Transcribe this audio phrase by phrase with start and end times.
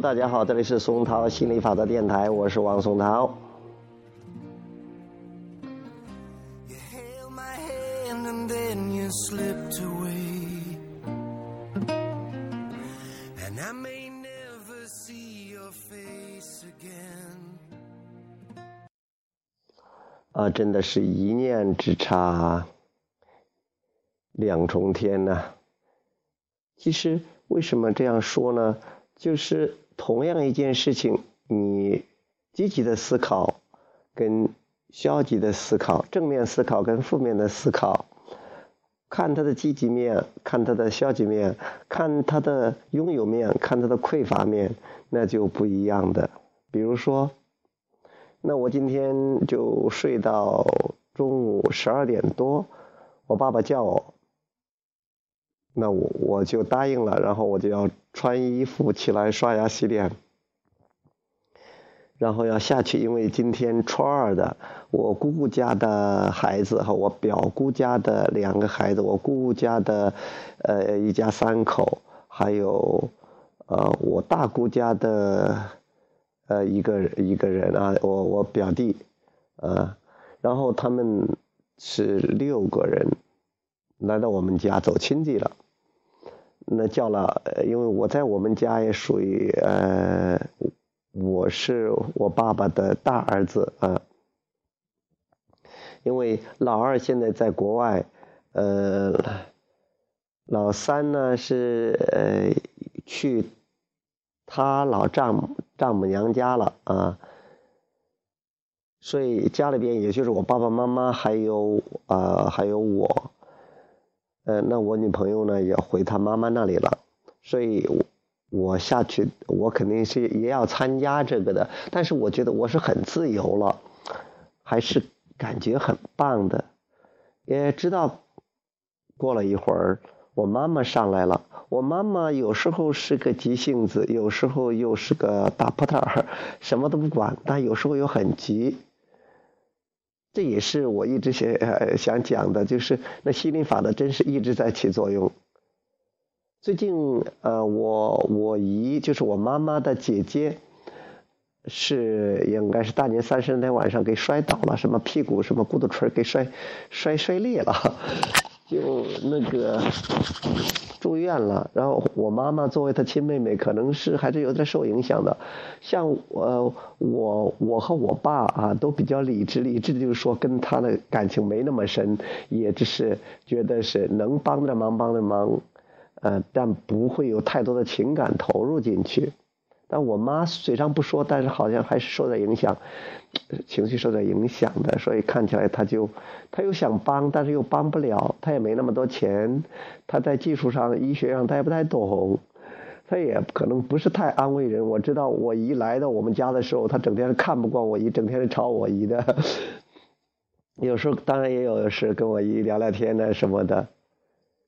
[0.00, 3.36] 大家好，这里是松涛心理法则电台，我是王松涛。
[20.32, 22.66] 啊，真的是一念之差，
[24.32, 25.42] 两重天呐！
[26.78, 28.78] 其实为什么这样说呢？
[29.16, 32.06] 就是同样一件事情，你
[32.54, 33.60] 积极的思考
[34.14, 34.48] 跟
[34.88, 38.06] 消极的思考，正面思考跟负面的思考，
[39.10, 41.54] 看它的积极面，看它的消极面，
[41.86, 44.74] 看它的拥有面，看它的匮乏面，
[45.10, 46.30] 那就不一样的。
[46.70, 47.30] 比如说，
[48.40, 50.66] 那我今天就睡到
[51.12, 52.64] 中午十二点多，
[53.26, 54.14] 我爸爸叫我。
[55.80, 60.10] 那我我就答应了，然后我就要穿衣服起来刷牙洗脸，
[62.18, 64.58] 然后要下去，因为今天初二的，
[64.90, 70.12] 我姑姑家的孩子和我表姑家的两个孩子，我姑姑家的
[70.58, 73.08] 呃一家三口，还有
[73.66, 75.70] 呃我大姑家的
[76.46, 78.96] 呃一个一个人啊，我我表弟，
[79.56, 79.96] 呃，
[80.42, 81.26] 然后他们
[81.78, 83.08] 是六个人。
[84.00, 85.50] 来到我们家走亲戚了，
[86.66, 90.40] 那叫了，因为我在我们家也属于呃，
[91.12, 94.02] 我是我爸爸的大儿子啊，
[96.04, 98.04] 因为老二现在在国外，
[98.52, 99.18] 呃，
[100.44, 102.52] 老三呢是呃
[103.04, 103.44] 去
[104.46, 107.18] 他老丈母丈母娘家了啊，
[109.00, 113.32] 所以家里边也就是我爸爸妈妈还有啊还有我。
[114.50, 116.98] 呃，那我女朋友呢也回她妈妈那里了，
[117.40, 117.88] 所以，
[118.50, 121.70] 我下去，我肯定是也要参加这个的。
[121.92, 123.78] 但是我觉得我是很自由了，
[124.64, 125.04] 还是
[125.38, 126.64] 感觉很棒的。
[127.44, 128.22] 也知道，
[129.16, 130.00] 过了一会儿，
[130.34, 131.42] 我妈妈上来了。
[131.68, 136.02] 我妈妈有时候是个急性子，有时候又是个大扑腾
[136.58, 138.76] 什么都不管，但有时候又很急。
[140.32, 145.32] 这也是我一直想想讲的，就是那心灵法的真是一直在起作用。
[146.60, 150.58] 最近呃，我我姨就是我妈妈的姐姐，
[151.64, 156.46] 是应该是大年三十那天晚上给摔倒了，什么屁股什么骨头锤给摔
[156.90, 157.96] 摔摔裂了，
[158.70, 159.80] 就那个。
[161.00, 165.34] 住院了，然后我妈妈作为她亲妹妹，可能是还是有点受影响的。
[165.80, 172.18] 像我我我和我爸啊，都比较理智，理智就是说跟他的感情没那么深，
[172.50, 173.16] 也只是
[173.46, 175.60] 觉得是能帮的忙帮的忙，
[176.20, 179.32] 呃，但不会有太多的情感投入进去。
[179.90, 182.76] 但我妈嘴上不说，但是好像还是受点影响，
[183.66, 186.08] 情绪受点影响的，所以看起来她就，
[186.52, 189.64] 她又想帮，但是又帮不了，她也没那么多钱，
[190.06, 192.38] 她在技术上、医学上她也不太懂，
[193.08, 194.88] 她也可能不是太安慰人。
[194.88, 199.36] 我知道我姨来到我们家的时候，她整天是看不惯我姨，整天是吵我姨的，
[200.76, 203.88] 有时候当然也有是跟我姨聊聊天呢什么的。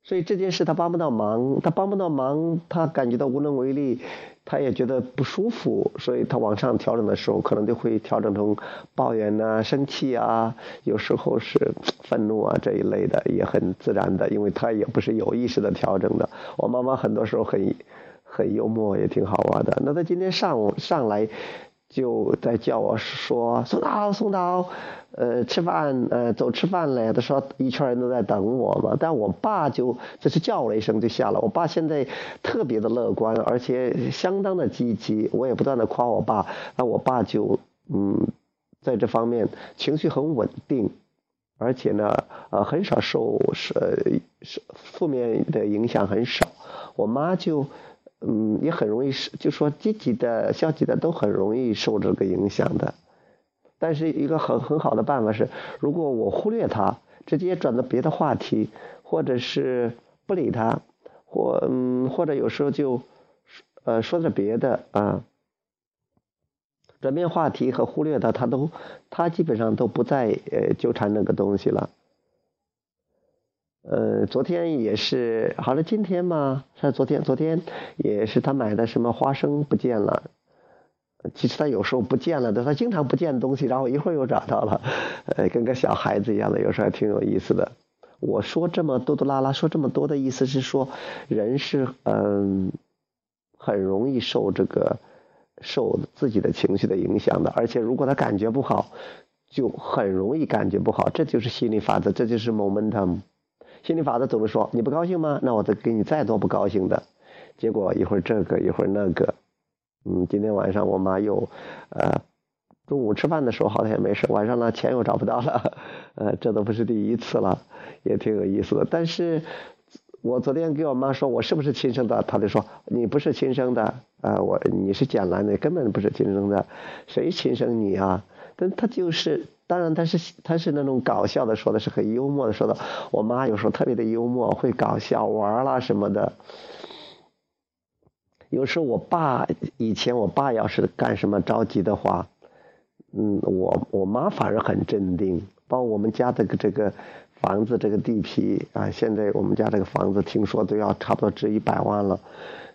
[0.05, 4.01] 所以这件事他帮不到忙，他帮不到忙，他感觉到无能为力，
[4.45, 8.57] 他也觉得不舒服，所以他往上调整的时候，可能就会调整成
[8.95, 10.55] 抱怨呐、生气啊，
[10.85, 11.73] 有时候是
[12.03, 16.29] 愤怒啊这一类的，也很自然的，因为他也不是有意识的调整的。
[16.57, 17.75] 我妈妈很多时候很
[18.25, 19.81] 很幽默，也挺好玩的。
[19.85, 21.29] 那他今天上午上来。
[21.93, 24.71] 就在叫我说宋导宋导，
[25.11, 27.13] 呃吃饭呃走吃饭嘞。
[27.13, 28.97] 他说一圈人都在等我嘛。
[28.99, 31.39] 但我爸就就是叫了一声就下了。
[31.41, 32.07] 我爸现在
[32.43, 35.29] 特别的乐观，而且相当的积极。
[35.35, 37.59] 我也不断的夸我爸，那我爸就
[37.93, 38.27] 嗯
[38.81, 40.89] 在这方面情绪很稳定，
[41.59, 46.47] 而且呢呃很少受是是负面的影响很少。
[46.97, 47.67] 我妈就。
[48.27, 52.95] 嗯，也很容易是，就说积极的、消极的都很容易受这个影响的。
[53.79, 55.49] 但是一个很很好的办法是，
[55.81, 58.71] 如果我忽略他，直接转到别的话题，
[59.03, 59.93] 或者是
[60.27, 60.81] 不理他，
[61.25, 63.03] 或嗯，或者有时候就
[63.85, 65.25] 呃说点别的啊，
[67.01, 68.71] 转变话题和忽略他，他都
[69.11, 71.91] 他基本上都不再呃纠缠那个东西了。
[73.83, 77.63] 呃，昨天也是，好了，今天嘛，是昨天，昨天
[77.97, 80.31] 也是他买的什么花生不见了。
[81.35, 84.81] 其实他有时候不见了的，他经常不见东西，然后一会儿又找到了，
[85.27, 87.73] 呃，跟个小孩子一样的，有时候还挺有意思的。
[88.21, 90.89] 我说这么多多拉拉，说这么多的意思是说，
[91.27, 92.71] 人是嗯，
[93.59, 94.99] 很容易受这个
[95.61, 98.93] 受自己的情绪的影响的，而且如果他感觉不好，
[99.51, 101.11] 就很容易感觉不好。
[101.11, 103.23] 这就是心理法则，这就是 momentum。
[103.83, 105.41] 心理法则总是说你不高兴吗？
[105.43, 107.03] 那我再给你再多不高兴的。
[107.59, 109.35] 结果一会儿这个一会儿那个，
[110.05, 111.49] 嗯，今天晚上我妈又，
[111.91, 112.23] 呃，
[112.87, 115.75] 中午吃饭的时候好像也没事，晚上呢钱又找不到了，
[116.15, 117.61] 呃，这都不是第一次了，
[118.03, 118.87] 也挺有意思的。
[118.89, 119.43] 但是，
[120.23, 126.67] 我昨天给我妈说我是不是亲生的，她就说你不是亲生的，啊，我你是捡来的，根本不是亲生的，
[127.09, 128.25] 谁亲生你啊？
[128.55, 132.77] 但他就是，当然他是他是那种搞笑的说的，是很幽默的说的。
[133.11, 136.35] 我妈有时候特别的幽默，会搞笑玩啦什么的。
[138.51, 139.49] 有时候我爸
[139.79, 142.29] 以前我爸要是干什么着急的话，
[143.17, 145.41] 嗯，我我妈反而很镇定。
[145.67, 146.93] 包括我们家的这个
[147.41, 152.21] 房子这个地皮啊，现在我们家这个房子听说都要差不多值一百万了。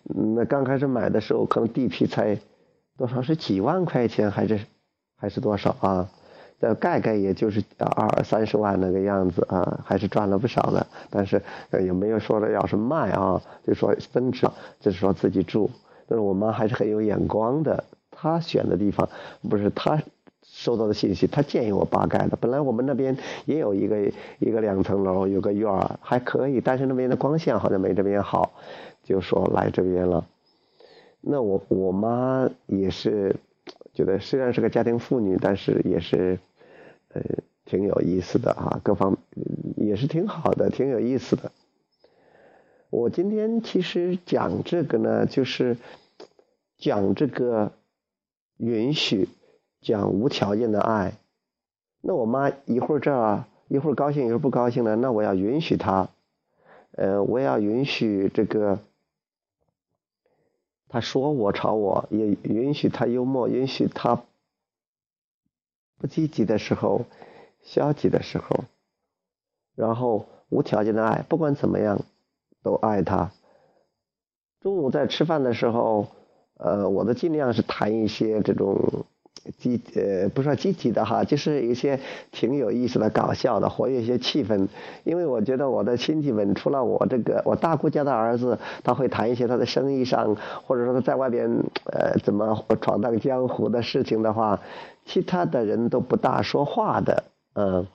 [0.01, 2.39] 那刚开始买的时候，可能地皮才
[2.97, 4.59] 多少是几万块钱还是
[5.15, 6.09] 还是多少啊？
[6.59, 10.87] 呃盖盖也就是二三十万那个样子啊，还是赚了不少的。
[11.11, 14.49] 但是也没有说的要是卖啊，就说增值，
[14.79, 15.69] 就是说自己住。
[16.07, 19.07] 但是我妈还是很有眼光的，她选的地方
[19.47, 20.01] 不是她
[20.41, 22.35] 收到的信息，她建议我爸盖的。
[22.37, 23.15] 本来我们那边
[23.45, 28.53] 也有一个一个两层楼，有个院儿还可以，但是那边的光线好像没这边好，
[29.03, 30.25] 就说来这边了。
[31.21, 33.35] 那我我妈也是
[33.93, 36.39] 觉得虽然是个家庭妇女，但是也是。
[37.09, 37.21] 呃，
[37.65, 39.17] 挺有意思的啊，各方
[39.75, 41.51] 也是挺好的，挺有意思的。
[42.89, 45.77] 我今天其实讲这个呢，就是
[46.77, 47.73] 讲这个
[48.57, 49.27] 允许，
[49.81, 51.13] 讲无条件的爱。
[52.01, 56.09] 那我妈一会儿这一会儿高兴一会儿不高兴了，那我要允许她，
[56.91, 58.79] 呃，我要允许这个，
[60.87, 64.23] 她说我吵我，也允许她幽默，允许她。
[65.97, 67.05] 不积极的时候，
[67.63, 68.65] 消极的时候，
[69.75, 71.99] 然后无条件的爱，不管怎么样，
[72.63, 73.31] 都爱他。
[74.61, 76.07] 中午在吃饭的时候，
[76.55, 79.05] 呃，我都尽量是谈一些这种。
[79.57, 81.99] 积呃不说积极的哈，就是一些
[82.31, 84.67] 挺有意思的、搞笑的，活跃一些气氛。
[85.03, 90.35] 因为我觉得我的亲戚们，除了我这个我大姑家的儿子，他会谈一些他的生意上，
[90.65, 91.49] 或者说他在外边
[91.85, 94.59] 呃怎么闯荡江湖的事情的话，
[95.05, 97.23] 其他的人都不大说话的，
[97.55, 97.87] 嗯。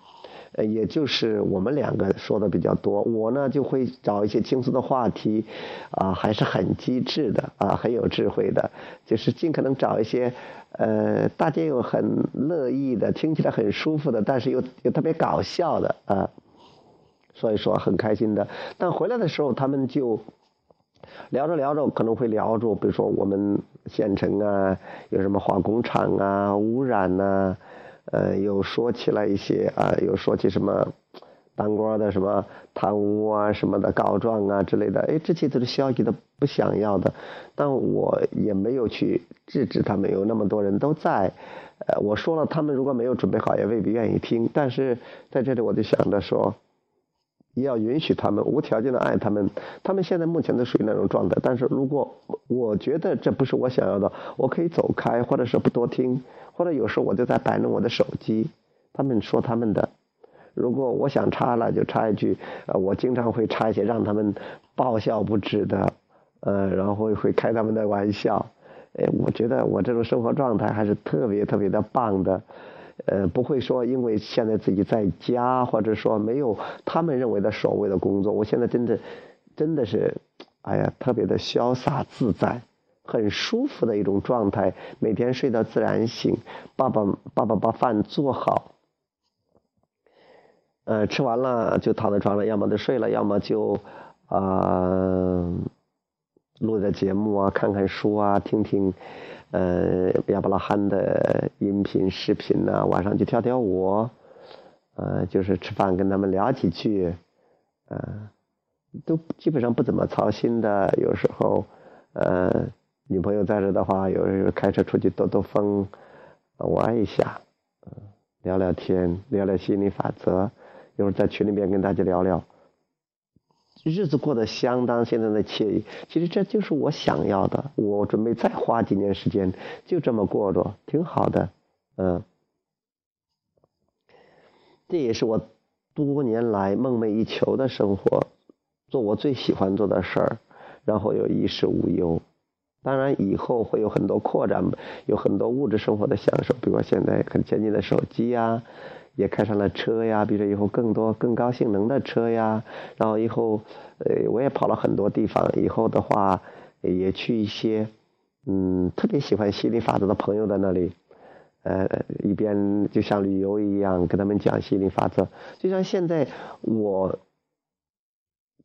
[0.54, 5.44] 呃也就是我们两个说的比较多，我呢就会找一些轻松的话题，
[5.90, 8.70] 啊，还是很机智的，啊，很有智慧的，
[9.06, 10.32] 就是尽可能找一些，
[10.72, 16.28] 呃，大家又很乐意的，听起来很舒服的，但是又又特别搞笑的，啊，
[17.34, 18.46] 所以说很开心的。
[18.76, 20.20] 但回来的时候，他们就
[21.30, 24.78] 聊着聊着，可能会聊着，比如说我们县城啊，
[25.08, 27.56] 有什么化工厂啊，污染呐。
[28.12, 30.92] 呃，又说起来一些啊，又说起什么
[31.56, 32.44] 当官的什么
[32.74, 37.12] 贪污啊什么的告状啊之类的，哎，这些都是消极的，不想要的。
[37.54, 41.32] 但我也没有去制止他们，有那么多人都在，
[41.86, 44.48] 呃，我说了，他们如果没有准备好，也未必愿意听。
[44.52, 44.98] 但是
[45.30, 46.54] 在这里，我就想着说，
[47.54, 49.50] 也要允许他们，无条件的爱他们。
[49.82, 51.38] 他们现在目前都属于那种状态。
[51.42, 52.16] 但是如果
[52.48, 56.22] 我觉得这不是我想要的，我可以走开，或者是不多听。
[56.54, 58.50] 或者有时候我就在摆弄我的手机，
[58.92, 59.88] 他们说他们的，
[60.52, 64.34] 如果我想插了就插一句，呃，我经常会插一些让他们
[64.74, 65.94] 爆笑不止的，
[66.40, 68.44] 呃，然后会开他们的玩笑，
[68.92, 72.42] 哎，我觉得我这种生活状态还是特别特别的棒的，
[73.06, 78.98] 呃，不会说因为现在自己在家，或者说没有他们认为的所谓的工作，我现在真的
[79.56, 80.16] 真的是，
[80.62, 82.62] 哎呀，特别的潇洒自在。
[83.04, 86.38] 很舒服的一种状态，每天睡到自然醒，
[86.76, 88.74] 爸爸爸爸把饭做好，
[90.84, 93.80] 呃，吃完了就躺在床上，要么就睡了，要么就
[94.26, 95.50] 啊
[96.60, 98.94] 录点节目啊，看看书啊，听听
[99.52, 104.10] 呃亚伯拉罕的音频视频呐，晚上就跳跳舞，
[104.96, 107.14] 呃，就是吃饭跟他们聊几句，
[107.88, 108.28] 呃，
[109.06, 111.64] 都基本上不怎么操心的，有时候
[112.14, 112.66] 呃。
[113.08, 115.86] 女朋友在这的话，有时候开车出去兜兜风，
[116.56, 117.40] 玩一下，
[117.84, 117.92] 嗯，
[118.42, 120.50] 聊聊天，聊聊心理法则，
[120.96, 122.42] 一会儿在群里面跟大家聊聊，
[123.90, 125.84] 日子过得相当现在的惬意。
[126.08, 129.52] 其实这就是我想要的，我准备再花几年时间，
[129.86, 131.48] 就这么过着，挺好的，
[131.96, 132.22] 嗯。
[134.88, 135.48] 这也是我
[135.94, 138.26] 多年来梦寐以求的生活，
[138.88, 140.38] 做我最喜欢做的事儿，
[140.84, 142.20] 然后又衣食无忧。
[142.82, 144.62] 当然以后会有很多扩展，
[145.06, 148.62] 有很多物质生活的享受，比如现在很先进的手机呀，
[149.14, 152.62] 也开上了车呀，比如说以后更多更高性能的车呀，
[152.96, 153.60] 然后以后
[153.98, 156.40] 呃我也跑了很多地方，以后的话
[156.80, 157.88] 也去一些
[158.46, 160.92] 嗯特别喜欢吸引力法则的朋友的那里。
[161.64, 161.88] 呃，
[162.24, 165.28] 一边就像旅游一样，跟他们讲吸引力法则。
[165.60, 166.26] 就像现在，
[166.60, 167.20] 我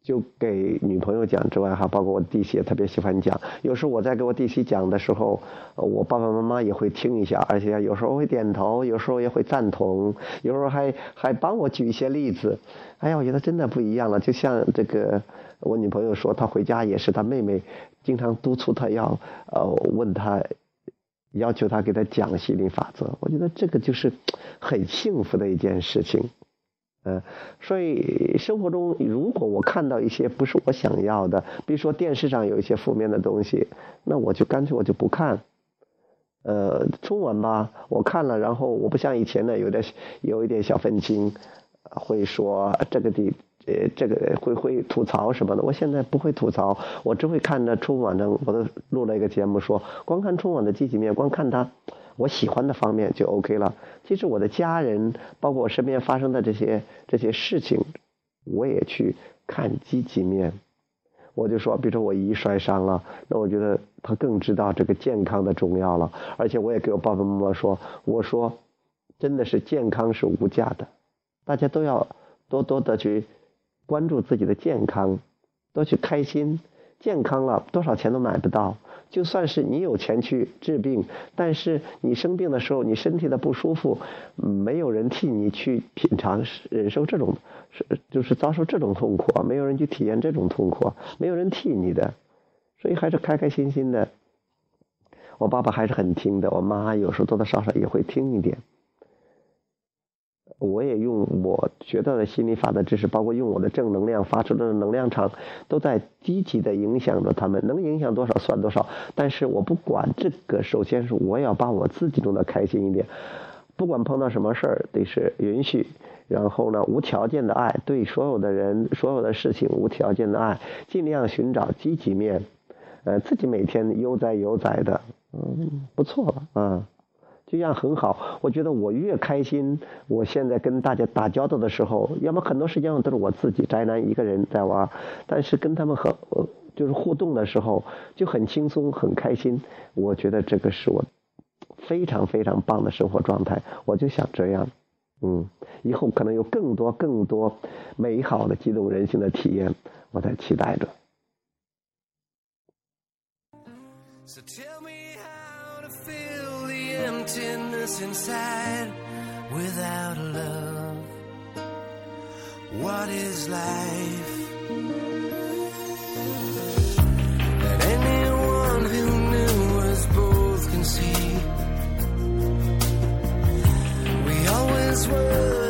[0.08, 3.42] 就给女朋友讲之外，哈，包括我弟媳也特别喜欢讲。
[3.62, 5.42] 有时候我在给我弟媳讲的时候，
[5.76, 12.58] 我爸爸妈妈也会听一下，而且有时候会点头，有时候也会赞同，有时候还还帮我举一些例子。
[13.00, 14.22] 哎呀，我觉得真的不一样了。
[14.22, 15.22] 就像这个，
[15.60, 17.62] 我女朋友说，她回家也是她妹妹
[18.02, 19.20] 经常督促她要
[19.52, 20.42] 呃问她。
[21.34, 24.12] 要求她给她讲心理法则，我觉得这个就是
[24.60, 26.30] 很幸福的一件事情，
[27.08, 27.22] 嗯，
[27.62, 33.68] 所以生活中如果我看到一些不是我想要的，比如说电视上有一些负面的东西，
[34.04, 35.40] 那我就干脆我就不看。
[36.44, 39.82] 呃，春晚吧，我看了，然后我不像以前呢，有点
[40.22, 41.34] 有一点小愤青，
[41.84, 43.32] 会说这个地。
[43.68, 51.70] 呃，这个会会吐槽什么的，我现在不会吐槽，我只会看着春晚的，我都录了一个节目，说光看春晚的积极面，光看他
[52.18, 53.76] 我喜欢的方面就 OK 了。
[54.06, 57.80] 其实我的家人，包括我身边发生的这些这些事情，
[58.44, 59.16] 我也去
[59.48, 60.52] 看积极面。
[61.34, 66.12] 我就说，比如说我姨摔伤了，那我觉得他更知道这个健康的重要了。
[66.36, 68.58] 而且我也给我爸爸妈妈说，我说
[69.20, 70.88] 真的是健康是无价的，
[71.46, 72.08] 大家都要
[72.50, 73.24] 多多的去。
[73.86, 75.20] 关注自己的健康，
[75.72, 76.60] 多去开心。
[77.00, 78.78] 健康了多少钱都买不到。
[79.10, 84.00] 就算是你有钱去治病，但是你生病的时候，你身体的不舒服，
[84.36, 87.38] 没有人替你去品尝、忍受这种，
[87.72, 92.16] 是就是遭受这种痛苦，没有人去体验这种痛苦，没有人替你的，
[92.82, 94.10] 所以还是开开心心的。
[95.38, 98.58] 我爸爸还是很听的，我妈有时候多多少少也会听一点。
[100.60, 105.32] 我也用我学到的心理法的知识，包括用我的正能量发出的能量场，
[105.68, 107.66] 都在积极的影响着他们。
[107.68, 110.64] 能影响多少算多少，但是我不管这个。
[110.64, 113.06] 首先是我要把我自己弄得开心一点，
[113.76, 115.88] 不管碰到什么事儿，得是允许。
[116.28, 122.44] 然后呢，无条件的爱，对所有的人、所有的事情无条件的爱，尽量寻找积极面。
[123.06, 125.00] 呃，自己每天悠哉悠哉的，
[125.32, 126.88] 嗯，不错了啊。
[127.50, 134.90] 这样很好，我觉得我越开心，我现在跟大家打交道的时候，要么很多时间都是我自己宅男一个人在玩，
[135.28, 136.18] 但是跟他们和
[136.76, 137.86] 就是互动的时候
[138.18, 139.62] 就很轻松很开心，
[139.94, 141.06] 我觉得这个是我
[141.78, 144.68] 非常非常棒的生活状态，我就想这样，
[145.22, 145.50] 嗯，
[145.84, 147.58] 以后可能有更多更多
[147.96, 149.74] 美好的激动人心的体验，
[150.12, 150.90] 我在期待着。
[157.38, 158.92] Emptiness inside
[159.52, 160.98] without love.
[162.82, 164.52] What is life?
[167.70, 171.40] And anyone who knew us both can see
[174.26, 175.67] we always were